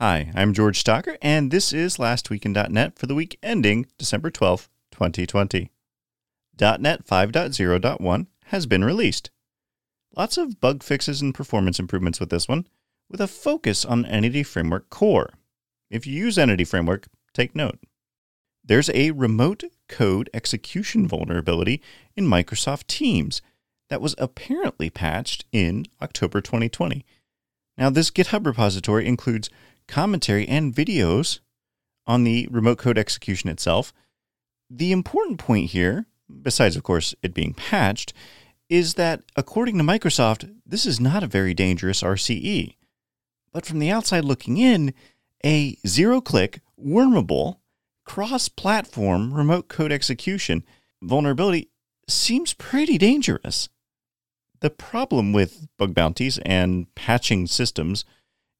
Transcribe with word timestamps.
Hi, 0.00 0.30
I'm 0.32 0.54
George 0.54 0.84
Stocker, 0.84 1.16
and 1.20 1.50
this 1.50 1.72
is 1.72 1.98
Last 1.98 2.30
Week 2.30 2.46
in 2.46 2.52
.NET 2.52 2.96
for 2.96 3.06
the 3.08 3.16
week 3.16 3.36
ending 3.42 3.86
December 3.98 4.30
12th, 4.30 4.68
2020. 4.92 5.72
.NET 6.60 7.04
5.0.1 7.04 8.26
has 8.44 8.66
been 8.66 8.84
released. 8.84 9.32
Lots 10.14 10.38
of 10.38 10.60
bug 10.60 10.84
fixes 10.84 11.20
and 11.20 11.34
performance 11.34 11.80
improvements 11.80 12.20
with 12.20 12.30
this 12.30 12.46
one, 12.46 12.68
with 13.10 13.20
a 13.20 13.26
focus 13.26 13.84
on 13.84 14.06
Entity 14.06 14.44
Framework 14.44 14.88
Core. 14.88 15.30
If 15.90 16.06
you 16.06 16.14
use 16.14 16.38
Entity 16.38 16.62
Framework, 16.62 17.08
take 17.34 17.56
note. 17.56 17.80
There's 18.64 18.90
a 18.90 19.10
remote 19.10 19.64
code 19.88 20.30
execution 20.32 21.08
vulnerability 21.08 21.82
in 22.14 22.24
Microsoft 22.24 22.86
Teams 22.86 23.42
that 23.90 24.00
was 24.00 24.14
apparently 24.16 24.90
patched 24.90 25.44
in 25.50 25.86
October 26.00 26.40
2020. 26.40 27.04
Now, 27.76 27.90
this 27.90 28.12
GitHub 28.12 28.46
repository 28.46 29.04
includes 29.04 29.50
commentary 29.88 30.46
and 30.46 30.74
videos 30.74 31.40
on 32.06 32.24
the 32.24 32.46
remote 32.50 32.78
code 32.78 32.98
execution 32.98 33.50
itself. 33.50 33.92
The 34.70 34.92
important 34.92 35.38
point 35.38 35.70
here, 35.70 36.06
besides, 36.42 36.76
of 36.76 36.82
course, 36.82 37.14
it 37.22 37.34
being 37.34 37.54
patched, 37.54 38.12
is 38.68 38.94
that 38.94 39.22
according 39.34 39.78
to 39.78 39.84
Microsoft, 39.84 40.50
this 40.64 40.86
is 40.86 41.00
not 41.00 41.22
a 41.22 41.26
very 41.26 41.54
dangerous 41.54 42.02
RCE. 42.02 42.76
But 43.52 43.66
from 43.66 43.78
the 43.78 43.90
outside 43.90 44.24
looking 44.24 44.58
in, 44.58 44.92
a 45.44 45.76
zero 45.86 46.20
click, 46.20 46.60
wormable, 46.78 47.56
cross 48.04 48.48
platform 48.48 49.34
remote 49.34 49.68
code 49.68 49.92
execution 49.92 50.64
vulnerability 51.02 51.68
seems 52.08 52.54
pretty 52.54 52.98
dangerous. 52.98 53.68
The 54.60 54.70
problem 54.70 55.32
with 55.32 55.68
bug 55.78 55.94
bounties 55.94 56.38
and 56.38 56.92
patching 56.94 57.46
systems 57.46 58.04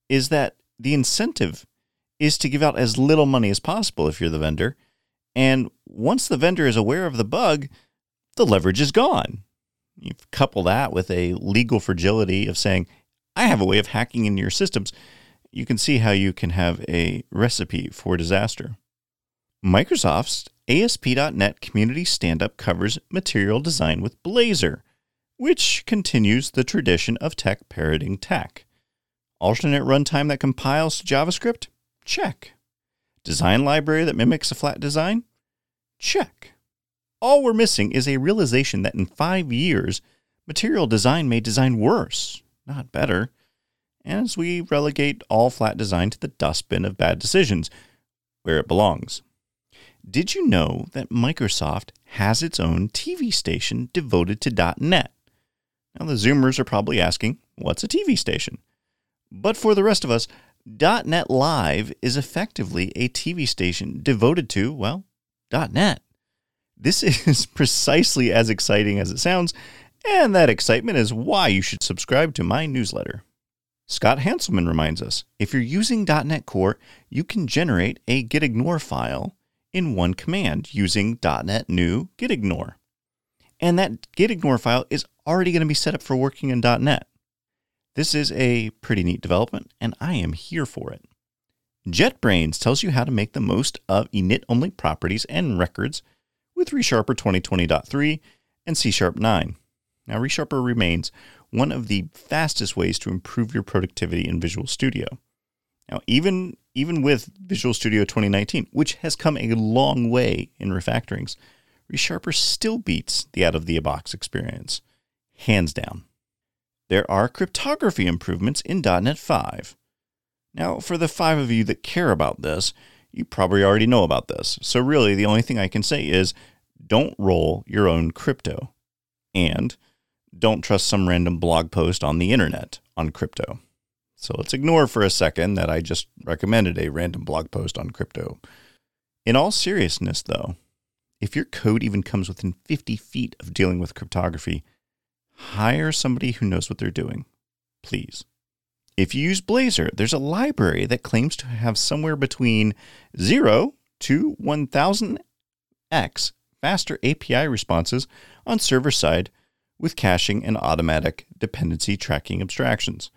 is 0.09 0.29
that 0.29 0.56
the 0.78 0.95
incentive 0.95 1.66
is 2.18 2.38
to 2.38 2.48
give 2.48 2.62
out 2.62 2.78
as 2.78 2.98
little 2.98 3.27
money 3.27 3.50
as 3.50 3.60
possible 3.60 4.09
if 4.09 4.20
you're 4.20 4.30
the 4.30 4.38
vendor. 4.38 4.77
And 5.34 5.71
once 5.87 6.26
the 6.26 6.37
vendor 6.37 6.66
is 6.66 6.76
aware 6.76 7.07
of 7.07 7.16
the 7.16 7.24
bug, 7.24 7.68
the 8.37 8.46
leverage 8.46 8.80
is 8.80 8.93
gone. 8.93 9.45
You 9.96 10.12
couple 10.30 10.62
that 10.65 10.93
with 10.93 11.10
a 11.10 11.34
legal 11.34 11.80
fragility 11.80 12.46
of 12.46 12.59
saying, 12.59 12.87
I 13.34 13.45
have 13.45 13.60
a 13.60 13.65
way 13.65 13.79
of 13.79 13.88
hacking 13.88 14.24
into 14.24 14.40
your 14.40 14.51
systems. 14.51 14.93
You 15.51 15.65
can 15.65 15.79
see 15.79 15.99
how 15.99 16.10
you 16.10 16.32
can 16.32 16.51
have 16.51 16.84
a 16.88 17.24
recipe 17.30 17.88
for 17.88 18.16
disaster. 18.16 18.76
Microsoft's 19.65 20.49
ASP.NET 20.68 21.60
Community 21.60 22.04
Standup 22.04 22.56
covers 22.56 22.99
material 23.10 23.60
design 23.60 24.02
with 24.02 24.23
Blazor, 24.23 24.82
which 25.37 25.84
continues 25.87 26.51
the 26.51 26.65
tradition 26.65 27.16
of 27.18 27.34
tech 27.34 27.68
parroting 27.68 28.18
tech. 28.18 28.66
Alternate 29.40 29.82
runtime 29.82 30.28
that 30.28 30.40
compiles 30.40 30.98
to 30.98 31.04
JavaScript? 31.04 31.68
Check. 32.04 32.52
Design 33.22 33.64
library 33.64 34.04
that 34.04 34.16
mimics 34.16 34.50
a 34.50 34.54
flat 34.54 34.80
design? 34.80 35.24
Check. 35.98 36.52
All 37.20 37.42
we're 37.42 37.52
missing 37.52 37.92
is 37.92 38.09
a 38.09 38.16
realization 38.16 38.82
that 38.82 38.94
in 38.94 39.06
five 39.06 39.52
years, 39.52 40.00
material 40.46 40.86
design 40.86 41.28
may 41.28 41.40
design 41.40 41.78
worse, 41.78 42.42
not 42.66 42.92
better, 42.92 43.30
as 44.04 44.36
we 44.36 44.60
relegate 44.60 45.22
all 45.28 45.50
flat 45.50 45.76
design 45.76 46.10
to 46.10 46.18
the 46.18 46.28
dustbin 46.28 46.84
of 46.84 46.96
bad 46.96 47.18
decisions, 47.18 47.70
where 48.42 48.59
it 48.59 48.68
belongs. 48.68 49.22
Did 50.09 50.34
you 50.34 50.46
know 50.46 50.86
that 50.92 51.10
Microsoft 51.10 51.90
has 52.04 52.42
its 52.42 52.59
own 52.59 52.88
TV 52.88 53.32
station 53.32 53.90
devoted 53.92 54.40
to 54.42 54.74
.NET? 54.78 55.12
Now, 55.98 56.06
the 56.06 56.14
Zoomers 56.14 56.59
are 56.59 56.64
probably 56.64 57.00
asking, 57.00 57.38
what's 57.56 57.84
a 57.84 57.88
TV 57.88 58.16
station? 58.16 58.59
But 59.30 59.57
for 59.57 59.74
the 59.74 59.84
rest 59.84 60.04
of 60.04 60.10
us, 60.10 60.26
.NET 60.66 61.30
Live 61.30 61.93
is 62.02 62.16
effectively 62.16 62.93
a 62.96 63.09
TV 63.09 63.46
station 63.46 64.00
devoted 64.03 64.48
to, 64.50 64.72
well, 64.72 65.04
.NET. 65.53 66.03
This 66.76 67.03
is 67.26 67.47
precisely 67.47 68.32
as 68.32 68.50
exciting 68.50 68.99
as 68.99 69.10
it 69.10 69.19
sounds, 69.19 69.53
and 70.09 70.34
that 70.34 70.50
excitement 70.50 70.99
is 70.99 71.12
why 71.12 71.49
you 71.49 71.62
should 71.62 71.83
subscribe 71.83 72.34
to 72.34 72.44
my 72.44 72.66
newsletter. 72.66 73.22
Scott 73.87 74.19
Hanselman 74.19 74.69
reminds 74.69 75.00
us 75.00 75.25
if 75.39 75.53
you're 75.53 75.62
using 75.62 76.05
.NET 76.05 76.45
Core, 76.45 76.78
you 77.09 77.25
can 77.25 77.47
generate 77.47 78.00
a 78.06 78.25
gitignore 78.25 78.81
file 78.81 79.34
in 79.72 79.95
one 79.95 80.15
command 80.15 80.75
using 80.75 81.19
.NET 81.22 81.69
New 81.69 82.09
gitignore. 82.19 82.75
And 83.60 83.78
that 83.78 84.10
gitignore 84.12 84.60
file 84.60 84.84
is 84.91 85.06
already 85.27 85.53
going 85.53 85.60
to 85.60 85.66
be 85.66 85.75
set 85.75 85.95
up 85.95 86.03
for 86.03 86.16
working 86.16 86.50
in 86.50 86.60
.NET. 86.60 87.06
This 87.98 88.14
is 88.14 88.31
a 88.31 88.70
pretty 88.81 89.03
neat 89.03 89.20
development, 89.20 89.72
and 89.81 89.92
I 90.00 90.14
am 90.14 90.32
here 90.32 90.66
for 90.66 90.92
it. 90.92 91.04
JetBrains 91.88 92.56
tells 92.56 92.84
you 92.84 92.92
how 92.92 93.03
to 93.03 93.10
make 93.10 93.32
the 93.32 93.41
most 93.41 93.81
of 93.88 94.09
init-only 94.12 94.70
properties 94.70 95.25
and 95.25 95.59
records 95.59 96.04
with 96.54 96.70
ReSharper 96.70 97.16
2020.3 97.16 98.20
and 98.64 98.78
C 98.78 98.92
Sharp 98.92 99.16
9. 99.16 99.56
Now, 100.06 100.20
ReSharper 100.20 100.64
remains 100.64 101.10
one 101.50 101.72
of 101.72 101.88
the 101.88 102.06
fastest 102.14 102.76
ways 102.76 103.00
to 103.00 103.10
improve 103.10 103.53
your 103.53 103.64
productivity 103.64 104.28
in 104.28 104.41
Visual 104.41 104.69
Studio. 104.69 105.09
Now, 105.91 105.98
even 106.06 106.56
even 106.76 107.03
with 107.03 107.32
Visual 107.44 107.75
Studio 107.75 108.04
2019, 108.04 108.69
which 108.70 108.94
has 108.94 109.16
come 109.16 109.36
a 109.36 109.54
long 109.54 110.09
way 110.09 110.50
in 110.60 110.69
refactorings, 110.70 111.34
ReSharper 111.92 112.32
still 112.32 112.78
beats 112.78 113.26
the 113.32 113.44
out 113.44 113.56
of 113.56 113.66
the 113.66 113.76
box 113.80 114.15
experience, 114.15 114.82
hands 115.34 115.72
down. 115.72 116.04
There 116.88 117.09
are 117.10 117.28
cryptography 117.28 118.06
improvements 118.06 118.60
in 118.62 118.81
.NET 118.81 119.19
5. 119.19 119.76
Now, 120.54 120.81
for 120.81 120.97
the 120.97 121.09
five 121.09 121.38
of 121.38 121.50
you 121.50 121.65
that 121.65 121.82
care 121.82 122.10
about 122.10 122.43
this, 122.43 122.72
you 123.12 123.25
probably 123.25 123.62
already 123.62 123.87
know 123.87 124.04
about 124.04 124.28
this. 124.28 124.59
So, 124.62 124.81
really, 124.81 125.15
the 125.15 125.27
only 125.27 125.43
thing 125.43 125.59
I 125.59 125.69
can 125.69 125.82
say 125.82 126.06
is 126.06 126.34
don't 126.84 127.15
roll 127.19 127.65
your 127.66 127.88
own 127.88 128.10
crypto. 128.10 128.72
And 129.34 129.77
don't 130.37 130.62
trust 130.62 130.87
some 130.87 131.09
random 131.09 131.38
blog 131.38 131.71
post 131.71 132.04
on 132.04 132.19
the 132.19 132.32
internet 132.32 132.81
on 132.97 133.10
crypto. 133.10 133.60
So 134.16 134.34
let's 134.37 134.53
ignore 134.53 134.87
for 134.87 135.03
a 135.03 135.10
second 135.10 135.54
that 135.54 135.71
I 135.71 135.81
just 135.81 136.09
recommended 136.25 136.78
a 136.78 136.91
random 136.91 137.25
blog 137.25 137.50
post 137.50 137.78
on 137.78 137.91
crypto. 137.91 138.38
In 139.25 139.37
all 139.37 139.50
seriousness, 139.50 140.22
though, 140.22 140.56
if 141.21 141.37
your 141.37 141.44
code 141.44 141.82
even 141.82 142.03
comes 142.03 142.28
within 142.28 142.54
50 142.65 142.97
feet 142.97 143.37
of 143.41 143.54
dealing 143.54 143.78
with 143.78 143.94
cryptography, 143.94 144.65
hire 145.38 145.93
somebody 145.93 146.32
who 146.32 146.47
knows 146.47 146.69
what 146.69 146.78
they're 146.78 146.91
doing, 146.91 147.25
please. 147.82 148.25
If 148.97 149.15
you 149.15 149.22
use 149.22 149.41
Blazor, 149.41 149.91
there's 149.94 150.12
a 150.12 150.19
library 150.19 150.84
that 150.87 151.04
claims 151.04 151.37
to 151.37 151.47
have 151.47 151.78
somewhere 151.78 152.16
between 152.16 152.75
0 153.16 153.75
to 154.00 154.37
1000x 154.43 156.32
faster 156.60 156.98
API 157.04 157.47
responses 157.47 158.09
on 158.44 158.59
server 158.59 158.91
side 158.91 159.31
with 159.78 159.94
caching 159.94 160.44
and 160.44 160.56
automatic 160.56 161.27
dependency 161.38 161.97
tracking 161.97 162.41
abstractions. 162.41 163.12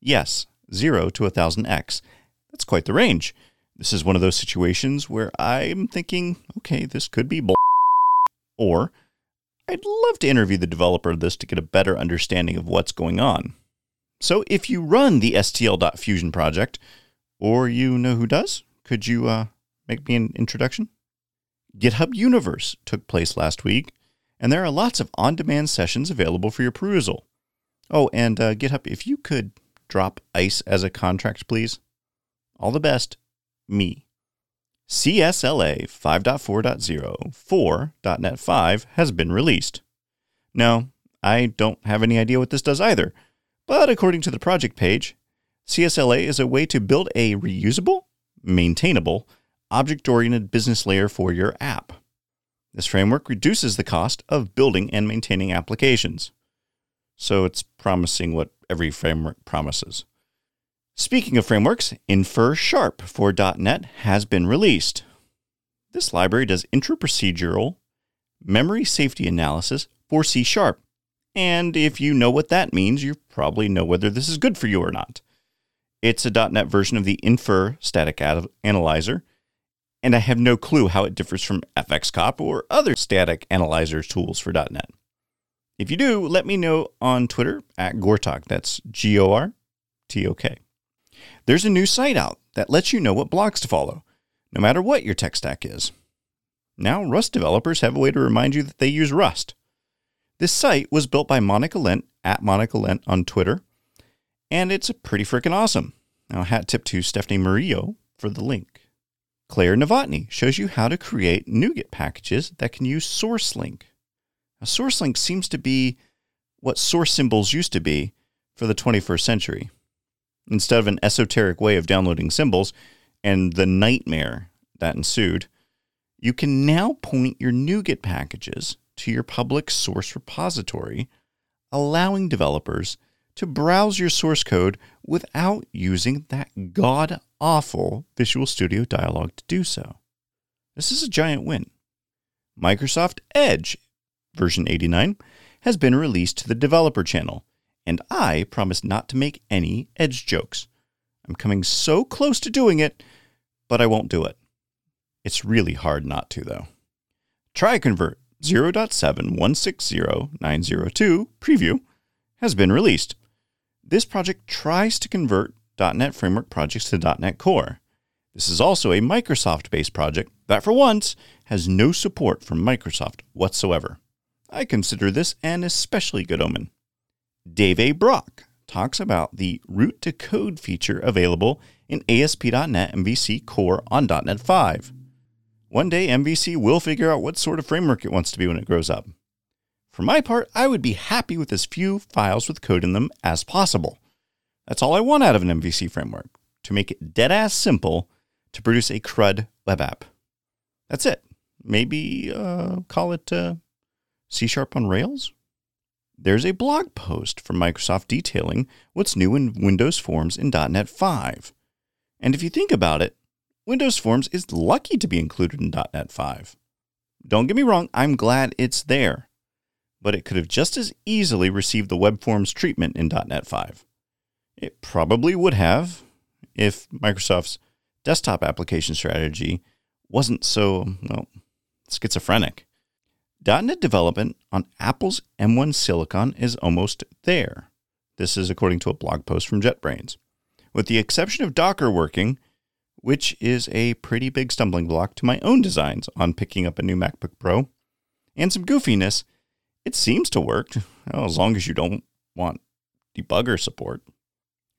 Yes, 0.00 0.48
0 0.74 1.10
to 1.10 1.22
1000x. 1.22 2.02
That's 2.50 2.64
quite 2.64 2.86
the 2.86 2.92
range. 2.92 3.34
This 3.76 3.92
is 3.92 4.04
one 4.04 4.16
of 4.16 4.22
those 4.22 4.36
situations 4.36 5.08
where 5.08 5.30
I'm 5.38 5.86
thinking, 5.86 6.36
okay, 6.58 6.84
this 6.84 7.06
could 7.06 7.28
be 7.28 7.40
bull. 7.40 7.54
Or 8.58 8.90
I'd 9.68 9.84
love 9.84 10.18
to 10.20 10.28
interview 10.28 10.56
the 10.56 10.66
developer 10.66 11.10
of 11.10 11.20
this 11.20 11.36
to 11.36 11.46
get 11.46 11.58
a 11.58 11.62
better 11.62 11.96
understanding 11.96 12.56
of 12.56 12.66
what's 12.66 12.92
going 12.92 13.20
on. 13.20 13.54
So 14.20 14.44
if 14.46 14.68
you 14.68 14.82
run 14.82 15.20
the 15.20 15.32
STL.Fusion 15.32 16.32
project, 16.32 16.78
or 17.38 17.68
you 17.68 17.98
know 17.98 18.16
who 18.16 18.26
does, 18.26 18.62
could 18.84 19.06
you 19.06 19.28
uh, 19.28 19.46
make 19.88 20.06
me 20.06 20.14
an 20.16 20.32
introduction? 20.36 20.88
GitHub 21.76 22.14
Universe 22.14 22.76
took 22.84 23.06
place 23.06 23.36
last 23.36 23.64
week, 23.64 23.92
and 24.38 24.52
there 24.52 24.64
are 24.64 24.70
lots 24.70 25.00
of 25.00 25.10
on 25.16 25.36
demand 25.36 25.70
sessions 25.70 26.10
available 26.10 26.50
for 26.50 26.62
your 26.62 26.72
perusal. 26.72 27.26
Oh, 27.90 28.10
and 28.12 28.38
uh, 28.40 28.54
GitHub, 28.54 28.86
if 28.86 29.06
you 29.06 29.16
could 29.16 29.52
drop 29.88 30.20
ICE 30.34 30.60
as 30.62 30.82
a 30.82 30.90
contract, 30.90 31.46
please. 31.48 31.78
All 32.58 32.70
the 32.70 32.80
best, 32.80 33.16
me. 33.68 34.06
CSLA 34.88 35.84
5.4.0 35.84 37.34
4.NET 37.34 38.38
5 38.38 38.86
has 38.94 39.12
been 39.12 39.32
released. 39.32 39.82
No, 40.54 40.88
I 41.22 41.46
don't 41.46 41.78
have 41.84 42.02
any 42.02 42.18
idea 42.18 42.38
what 42.38 42.50
this 42.50 42.62
does 42.62 42.80
either, 42.80 43.14
but 43.66 43.88
according 43.88 44.20
to 44.22 44.30
the 44.30 44.38
project 44.38 44.76
page, 44.76 45.16
CSLA 45.66 46.24
is 46.24 46.40
a 46.40 46.46
way 46.46 46.66
to 46.66 46.80
build 46.80 47.08
a 47.14 47.36
reusable, 47.36 48.02
maintainable, 48.42 49.28
object 49.70 50.08
oriented 50.08 50.50
business 50.50 50.84
layer 50.84 51.08
for 51.08 51.32
your 51.32 51.54
app. 51.60 51.92
This 52.74 52.86
framework 52.86 53.28
reduces 53.28 53.76
the 53.76 53.84
cost 53.84 54.22
of 54.28 54.54
building 54.54 54.90
and 54.90 55.06
maintaining 55.06 55.52
applications. 55.52 56.32
So 57.16 57.44
it's 57.44 57.62
promising 57.62 58.34
what 58.34 58.50
every 58.68 58.90
framework 58.90 59.44
promises. 59.44 60.04
Speaking 60.94 61.36
of 61.36 61.46
frameworks, 61.46 61.94
Infer 62.06 62.54
Sharp 62.54 63.02
for 63.02 63.32
.NET 63.32 63.84
has 64.02 64.24
been 64.24 64.46
released. 64.46 65.04
This 65.92 66.12
library 66.12 66.46
does 66.46 66.66
intra-procedural 66.70 67.76
memory 68.44 68.84
safety 68.84 69.26
analysis 69.26 69.88
for 70.08 70.22
C 70.22 70.42
Sharp. 70.42 70.80
And 71.34 71.76
if 71.76 72.00
you 72.00 72.12
know 72.12 72.30
what 72.30 72.48
that 72.48 72.74
means, 72.74 73.02
you 73.02 73.14
probably 73.30 73.68
know 73.68 73.84
whether 73.84 74.10
this 74.10 74.28
is 74.28 74.36
good 74.36 74.58
for 74.58 74.66
you 74.66 74.82
or 74.82 74.92
not. 74.92 75.22
It's 76.02 76.26
a 76.26 76.30
.NET 76.30 76.66
version 76.66 76.96
of 76.98 77.04
the 77.04 77.18
Infer 77.22 77.78
static 77.80 78.20
analyzer, 78.62 79.22
and 80.02 80.14
I 80.14 80.18
have 80.18 80.38
no 80.38 80.56
clue 80.56 80.88
how 80.88 81.04
it 81.04 81.14
differs 81.14 81.42
from 81.42 81.62
FXCOP 81.76 82.40
or 82.40 82.64
other 82.68 82.96
static 82.96 83.46
analyzer 83.50 84.02
tools 84.02 84.38
for 84.40 84.52
.NET. 84.52 84.90
If 85.78 85.90
you 85.90 85.96
do, 85.96 86.26
let 86.26 86.44
me 86.44 86.56
know 86.56 86.88
on 87.00 87.28
Twitter 87.28 87.62
at 87.78 87.96
Gortok. 87.96 88.44
That's 88.44 88.80
G 88.90 89.18
O 89.18 89.32
R 89.32 89.52
T 90.08 90.26
O 90.26 90.34
K. 90.34 90.58
There's 91.46 91.64
a 91.64 91.70
new 91.70 91.86
site 91.86 92.16
out 92.16 92.38
that 92.54 92.70
lets 92.70 92.92
you 92.92 93.00
know 93.00 93.14
what 93.14 93.30
blogs 93.30 93.60
to 93.60 93.68
follow, 93.68 94.04
no 94.52 94.60
matter 94.60 94.80
what 94.80 95.02
your 95.02 95.14
tech 95.14 95.36
stack 95.36 95.64
is. 95.64 95.92
Now, 96.78 97.02
Rust 97.02 97.32
developers 97.32 97.80
have 97.80 97.96
a 97.96 97.98
way 97.98 98.10
to 98.10 98.20
remind 98.20 98.54
you 98.54 98.62
that 98.62 98.78
they 98.78 98.86
use 98.86 99.12
Rust. 99.12 99.54
This 100.38 100.52
site 100.52 100.90
was 100.90 101.06
built 101.06 101.28
by 101.28 101.40
Monica 101.40 101.78
Lent 101.78 102.06
at 102.24 102.42
Monica 102.42 102.78
Lent 102.78 103.02
on 103.06 103.24
Twitter, 103.24 103.62
and 104.50 104.72
it's 104.72 104.90
pretty 105.02 105.24
freaking 105.24 105.52
awesome. 105.52 105.92
Now, 106.30 106.44
hat 106.44 106.68
tip 106.68 106.84
to 106.84 107.02
Stephanie 107.02 107.38
Murillo 107.38 107.96
for 108.18 108.30
the 108.30 108.42
link. 108.42 108.80
Claire 109.48 109.76
Novotny 109.76 110.30
shows 110.30 110.58
you 110.58 110.68
how 110.68 110.88
to 110.88 110.96
create 110.96 111.46
NuGet 111.46 111.90
packages 111.90 112.52
that 112.58 112.72
can 112.72 112.86
use 112.86 113.06
SourceLink. 113.06 113.82
A 114.60 114.64
SourceLink 114.64 115.16
seems 115.16 115.48
to 115.48 115.58
be 115.58 115.98
what 116.60 116.78
source 116.78 117.12
symbols 117.12 117.52
used 117.52 117.72
to 117.72 117.80
be 117.80 118.12
for 118.56 118.66
the 118.66 118.74
21st 118.74 119.20
century. 119.20 119.70
Instead 120.50 120.78
of 120.78 120.86
an 120.86 120.98
esoteric 121.02 121.60
way 121.60 121.76
of 121.76 121.86
downloading 121.86 122.30
symbols 122.30 122.72
and 123.22 123.54
the 123.54 123.66
nightmare 123.66 124.50
that 124.78 124.96
ensued, 124.96 125.46
you 126.18 126.32
can 126.32 126.66
now 126.66 126.98
point 127.02 127.40
your 127.40 127.52
NuGet 127.52 128.02
packages 128.02 128.76
to 128.96 129.10
your 129.10 129.22
public 129.22 129.70
source 129.70 130.14
repository, 130.14 131.08
allowing 131.70 132.28
developers 132.28 132.96
to 133.34 133.46
browse 133.46 133.98
your 133.98 134.10
source 134.10 134.44
code 134.44 134.78
without 135.04 135.64
using 135.72 136.26
that 136.28 136.72
god 136.72 137.20
awful 137.40 138.06
Visual 138.16 138.46
Studio 138.46 138.84
dialog 138.84 139.30
to 139.36 139.44
do 139.48 139.64
so. 139.64 139.96
This 140.76 140.92
is 140.92 141.02
a 141.02 141.08
giant 141.08 141.44
win. 141.44 141.70
Microsoft 142.60 143.20
Edge 143.34 143.76
version 144.34 144.66
89 144.68 145.16
has 145.62 145.76
been 145.76 145.94
released 145.94 146.38
to 146.38 146.48
the 146.48 146.54
developer 146.54 147.02
channel, 147.02 147.44
and 147.86 148.00
I 148.10 148.44
promise 148.50 148.84
not 148.84 149.08
to 149.10 149.16
make 149.16 149.42
any 149.50 149.88
Edge 149.96 150.26
jokes. 150.26 150.66
I'm 151.28 151.34
coming 151.34 151.62
so 151.62 152.04
close 152.04 152.40
to 152.40 152.50
doing 152.50 152.78
it, 152.78 153.02
but 153.68 153.80
I 153.80 153.86
won't 153.86 154.08
do 154.08 154.24
it. 154.24 154.36
It's 155.24 155.44
really 155.44 155.74
hard 155.74 156.04
not 156.04 156.28
to, 156.30 156.42
though. 156.42 156.66
TryConvert 157.54 158.14
0.7160902 158.42 161.28
preview 161.40 161.80
has 162.36 162.54
been 162.54 162.72
released. 162.72 163.14
This 163.84 164.04
project 164.04 164.48
tries 164.48 164.98
to 164.98 165.08
convert 165.08 165.54
.NET 165.78 166.14
Framework 166.14 166.50
projects 166.50 166.90
to 166.90 167.16
.NET 167.18 167.38
Core. 167.38 167.80
This 168.34 168.48
is 168.48 168.60
also 168.60 168.92
a 168.92 169.00
Microsoft 169.00 169.70
based 169.70 169.92
project 169.92 170.32
that, 170.46 170.64
for 170.64 170.72
once, 170.72 171.14
has 171.44 171.68
no 171.68 171.92
support 171.92 172.42
from 172.42 172.64
Microsoft 172.64 173.20
whatsoever. 173.32 173.98
I 174.50 174.64
consider 174.64 175.10
this 175.10 175.34
an 175.42 175.64
especially 175.64 176.24
good 176.24 176.42
omen. 176.42 176.70
Dave 177.50 177.80
A. 177.80 177.92
Brock 177.92 178.44
talks 178.66 179.00
about 179.00 179.36
the 179.36 179.60
route 179.66 180.00
to 180.00 180.12
code 180.12 180.60
feature 180.60 180.98
available 181.00 181.60
in 181.88 182.04
ASP.NET 182.08 182.94
MVC 182.94 183.44
Core 183.44 183.82
on 183.90 184.06
.NET 184.06 184.40
5. 184.40 184.92
One 185.68 185.88
day, 185.88 186.06
MVC 186.08 186.56
will 186.56 186.80
figure 186.80 187.10
out 187.10 187.22
what 187.22 187.36
sort 187.36 187.58
of 187.58 187.66
framework 187.66 188.04
it 188.04 188.12
wants 188.12 188.30
to 188.32 188.38
be 188.38 188.46
when 188.46 188.58
it 188.58 188.66
grows 188.66 188.88
up. 188.88 189.08
For 189.92 190.02
my 190.02 190.20
part, 190.20 190.48
I 190.54 190.68
would 190.68 190.82
be 190.82 190.92
happy 190.92 191.36
with 191.36 191.52
as 191.52 191.66
few 191.66 191.98
files 191.98 192.48
with 192.48 192.62
code 192.62 192.84
in 192.84 192.92
them 192.92 193.10
as 193.24 193.44
possible. 193.44 193.98
That's 194.66 194.82
all 194.82 194.94
I 194.94 195.00
want 195.00 195.24
out 195.24 195.34
of 195.34 195.42
an 195.42 195.48
MVC 195.60 195.90
framework 195.90 196.28
to 196.64 196.72
make 196.72 196.90
it 196.90 197.12
dead 197.12 197.32
ass 197.32 197.52
simple 197.52 198.08
to 198.52 198.62
produce 198.62 198.90
a 198.90 199.00
CRUD 199.00 199.48
web 199.66 199.80
app. 199.80 200.04
That's 200.88 201.06
it. 201.06 201.24
Maybe 201.62 202.32
uh, 202.34 202.80
call 202.88 203.12
it 203.12 203.32
uh, 203.32 203.56
C 204.30 204.46
Sharp 204.46 204.76
on 204.76 204.88
Rails? 204.88 205.32
There's 206.18 206.46
a 206.46 206.52
blog 206.52 206.94
post 206.94 207.40
from 207.40 207.56
Microsoft 207.56 208.08
detailing 208.08 208.68
what's 208.92 209.16
new 209.16 209.34
in 209.34 209.54
Windows 209.60 209.98
Forms 209.98 210.36
in 210.36 210.50
.NET 210.50 210.88
5. 210.88 211.52
And 212.20 212.34
if 212.34 212.42
you 212.42 212.50
think 212.50 212.70
about 212.70 213.02
it, 213.02 213.16
Windows 213.66 213.98
Forms 213.98 214.28
is 214.28 214.52
lucky 214.52 214.96
to 214.96 215.08
be 215.08 215.18
included 215.18 215.60
in 215.60 215.72
.NET 215.92 216.12
5. 216.12 216.56
Don't 217.26 217.46
get 217.46 217.56
me 217.56 217.62
wrong, 217.62 217.88
I'm 217.94 218.16
glad 218.16 218.54
it's 218.58 218.82
there, 218.82 219.28
but 220.00 220.14
it 220.14 220.24
could 220.24 220.36
have 220.36 220.48
just 220.48 220.76
as 220.76 220.92
easily 221.06 221.50
received 221.50 221.88
the 221.88 221.96
web 221.96 222.22
forms 222.22 222.52
treatment 222.52 222.96
in 222.96 223.08
.NET 223.08 223.46
5. 223.46 223.84
It 224.56 224.80
probably 224.80 225.34
would 225.34 225.54
have 225.54 226.02
if 226.54 226.88
Microsoft's 226.90 227.58
desktop 228.04 228.42
application 228.42 228.94
strategy 228.94 229.62
wasn't 230.08 230.44
so, 230.44 230.94
well, 231.08 231.26
schizophrenic. 231.88 232.66
.NET 233.44 233.80
development 233.80 234.36
on 234.50 234.66
Apple's 234.78 235.22
M1 235.38 235.74
Silicon 235.74 236.34
is 236.38 236.56
almost 236.56 237.04
there. 237.24 237.70
This 238.18 238.36
is 238.36 238.50
according 238.50 238.78
to 238.80 238.90
a 238.90 238.94
blog 238.94 239.26
post 239.26 239.48
from 239.48 239.60
JetBrains. 239.60 240.16
With 240.72 240.86
the 240.86 240.98
exception 240.98 241.44
of 241.44 241.54
Docker 241.54 241.90
working, 241.90 242.38
which 242.96 243.36
is 243.40 243.68
a 243.72 243.94
pretty 243.94 244.28
big 244.28 244.52
stumbling 244.52 244.86
block 244.86 245.14
to 245.16 245.26
my 245.26 245.40
own 245.40 245.60
designs 245.60 246.08
on 246.16 246.34
picking 246.34 246.66
up 246.66 246.78
a 246.78 246.82
new 246.82 246.96
MacBook 246.96 247.32
Pro. 247.38 247.68
And 248.36 248.52
some 248.52 248.64
goofiness, 248.64 249.24
it 249.84 249.94
seems 249.94 250.30
to 250.30 250.40
work, 250.40 250.68
well, 251.12 251.24
as 251.24 251.36
long 251.36 251.56
as 251.56 251.66
you 251.66 251.74
don't 251.74 252.04
want 252.36 252.60
debugger 253.18 253.58
support. 253.58 254.02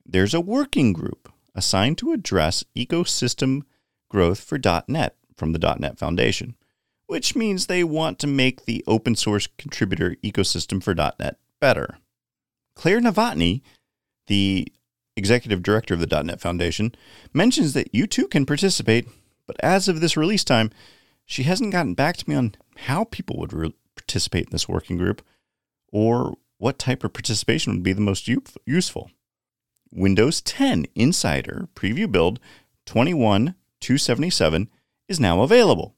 There's 0.06 0.34
a 0.34 0.42
working 0.42 0.94
group 0.94 1.32
assigned 1.54 1.98
to 2.00 2.14
address 2.14 2.64
ecosystem 2.76 3.64
growth 4.10 4.40
for 4.40 4.60
.NET 4.88 5.16
from 5.36 5.52
the 5.52 5.76
.NET 5.80 6.00
Foundation, 6.00 6.56
which 7.14 7.36
means 7.36 7.68
they 7.68 7.84
want 7.84 8.18
to 8.18 8.26
make 8.26 8.66
the 8.66 8.84
open 8.88 9.16
source 9.16 9.48
contributor 9.60 10.16
ecosystem 10.24 10.82
for 10.82 10.96
.NET 10.96 11.38
better. 11.62 12.00
Claire 12.76 13.00
Novotny, 13.00 13.62
the 14.26 14.68
executive 15.16 15.62
director 15.62 15.94
of 15.94 16.00
the 16.00 16.24
.NET 16.24 16.42
Foundation, 16.42 16.96
mentions 17.32 17.74
that 17.74 17.94
you 17.94 18.08
too 18.08 18.28
can 18.28 18.48
participate, 18.48 19.08
but 19.46 19.56
as 19.60 19.88
of 19.88 20.02
this 20.02 20.18
release 20.18 20.44
time, 20.44 20.72
she 21.24 21.44
hasn't 21.44 21.72
gotten 21.72 21.94
back 21.94 22.18
to 22.18 22.28
me 22.28 22.36
on 22.36 22.56
how 22.78 23.04
people 23.04 23.38
would 23.38 23.54
re- 23.54 23.76
participate 23.96 24.46
in 24.46 24.52
this 24.52 24.68
working 24.68 24.98
group 24.98 25.22
or 25.92 26.34
what 26.58 26.80
type 26.80 27.04
of 27.04 27.14
participation 27.14 27.74
would 27.74 27.84
be 27.84 27.94
the 27.94 28.02
most 28.02 28.28
u- 28.28 28.42
useful. 28.66 29.12
Windows 29.92 30.42
10 30.42 30.88
Insider 30.96 31.70
Preview 31.76 32.12
Build 32.12 32.40
21277 32.88 34.68
is 35.08 35.20
now 35.20 35.44
available. 35.44 35.94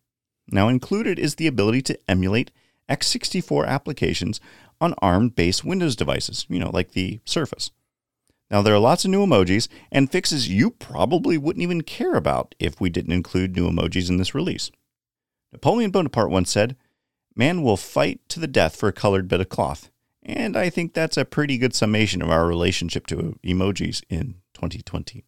Now 0.48 0.68
included 0.68 1.20
is 1.20 1.36
the 1.36 1.48
ability 1.48 1.82
to 1.84 2.00
emulate 2.08 2.52
x64 2.90 3.68
applications 3.68 4.40
on 4.80 4.94
ARM 5.00 5.30
based 5.30 5.64
Windows 5.64 5.96
devices, 5.96 6.46
you 6.50 6.60
know, 6.60 6.70
like 6.70 6.92
the 6.92 7.20
Surface. 7.25 7.72
Now, 8.52 8.62
there 8.62 8.75
are 8.75 8.80
lots 8.80 9.04
of 9.06 9.12
new 9.12 9.25
emojis 9.25 9.68
and 9.92 10.12
fixes 10.12 10.48
you 10.48 10.70
probably 10.70 11.38
wouldn't 11.38 11.64
even 11.64 11.82
care 11.82 12.14
about 12.14 12.54
if 12.60 12.80
we 12.80 12.90
didn't 12.90 13.12
include 13.12 13.56
new 13.56 13.70
emojis 13.70 14.10
in 14.10 14.18
this 14.18 14.36
release. 14.36 14.70
Napoleon 15.52 15.90
Bonaparte 15.90 16.30
once 16.30 16.52
said, 16.52 16.75
Man 17.36 17.64
will 17.64 17.78
fight 17.78 18.22
to 18.30 18.40
the 18.40 18.48
death 18.48 18.75
for 18.75 18.88
a 18.88 18.94
colored 18.94 19.28
bit 19.28 19.42
of 19.42 19.50
cloth. 19.50 19.90
And 20.22 20.56
I 20.56 20.70
think 20.70 20.94
that's 20.94 21.18
a 21.18 21.25
pretty 21.25 21.58
good 21.58 21.74
summation 21.75 22.22
of 22.22 22.30
our 22.30 22.48
relationship 22.48 23.08
to 23.08 23.38
emojis 23.44 24.04
in 24.10 24.36
2020. 24.54 25.24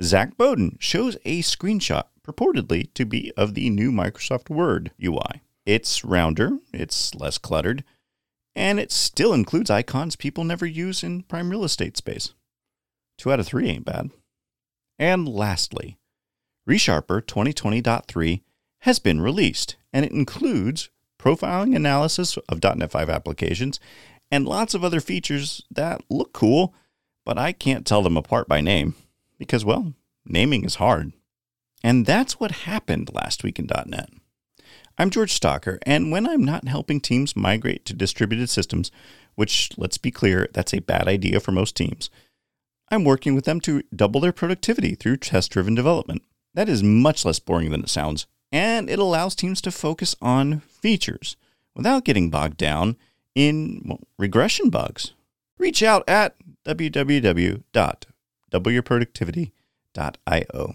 Zac 0.00 0.36
Bowden 0.36 0.76
shows 0.80 1.16
a 1.24 1.42
screenshot 1.42 2.04
purportedly 2.28 2.92
to 2.94 3.06
be 3.06 3.32
of 3.36 3.54
the 3.54 3.70
new 3.70 3.90
Microsoft 3.90 4.50
Word 4.50 4.92
UI. 5.02 5.42
It's 5.64 6.04
rounder, 6.04 6.58
it's 6.72 7.14
less 7.14 7.38
cluttered, 7.38 7.84
and 8.54 8.78
it 8.78 8.92
still 8.92 9.32
includes 9.32 9.70
icons 9.70 10.16
people 10.16 10.44
never 10.44 10.66
use 10.66 11.02
in 11.02 11.22
prime 11.22 11.50
real 11.50 11.64
estate 11.64 11.96
space. 11.96 12.34
Two 13.16 13.32
out 13.32 13.40
of 13.40 13.46
three 13.46 13.68
ain't 13.68 13.84
bad. 13.84 14.10
And 14.98 15.28
lastly, 15.28 15.98
ReSharper 16.68 17.22
2020.3 17.22 18.42
has 18.80 18.98
been 18.98 19.20
released, 19.20 19.76
and 19.92 20.04
it 20.04 20.12
includes 20.12 20.90
profiling 21.18 21.74
analysis 21.74 22.36
of 22.48 22.62
.NET 22.62 22.90
5 22.90 23.08
applications 23.08 23.80
and 24.30 24.46
lots 24.46 24.74
of 24.74 24.84
other 24.84 25.00
features 25.00 25.64
that 25.70 26.02
look 26.10 26.32
cool, 26.32 26.74
but 27.24 27.38
I 27.38 27.52
can't 27.52 27.86
tell 27.86 28.02
them 28.02 28.16
apart 28.16 28.48
by 28.48 28.60
name 28.60 28.94
because, 29.38 29.64
well, 29.64 29.94
naming 30.26 30.64
is 30.64 30.76
hard. 30.76 31.12
And 31.82 32.06
that's 32.06 32.40
what 32.40 32.50
happened 32.50 33.10
last 33.12 33.44
week 33.44 33.58
in 33.58 33.68
.NET. 33.86 34.10
I'm 34.98 35.10
George 35.10 35.38
Stocker, 35.38 35.78
and 35.82 36.10
when 36.10 36.26
I'm 36.28 36.44
not 36.44 36.66
helping 36.66 37.00
teams 37.00 37.36
migrate 37.36 37.84
to 37.84 37.94
distributed 37.94 38.50
systems, 38.50 38.90
which, 39.36 39.70
let's 39.76 39.98
be 39.98 40.10
clear, 40.10 40.48
that's 40.52 40.74
a 40.74 40.80
bad 40.80 41.06
idea 41.06 41.38
for 41.38 41.52
most 41.52 41.76
teams, 41.76 42.10
I'm 42.90 43.04
working 43.04 43.36
with 43.36 43.44
them 43.44 43.60
to 43.60 43.84
double 43.94 44.20
their 44.20 44.32
productivity 44.32 44.96
through 44.96 45.18
test 45.18 45.52
driven 45.52 45.76
development. 45.76 46.22
That 46.54 46.68
is 46.68 46.82
much 46.82 47.24
less 47.24 47.38
boring 47.38 47.70
than 47.70 47.82
it 47.82 47.90
sounds, 47.90 48.26
and 48.50 48.90
it 48.90 48.98
allows 48.98 49.36
teams 49.36 49.60
to 49.60 49.70
focus 49.70 50.16
on 50.20 50.58
features 50.60 51.36
without 51.76 52.04
getting 52.04 52.30
bogged 52.30 52.56
down 52.56 52.96
in 53.36 53.82
well, 53.84 54.00
regression 54.18 54.70
bugs. 54.70 55.12
Reach 55.58 55.80
out 55.82 56.02
at 56.08 56.34
www 56.64 57.62
doubleyourproductivity.io. 58.50 60.74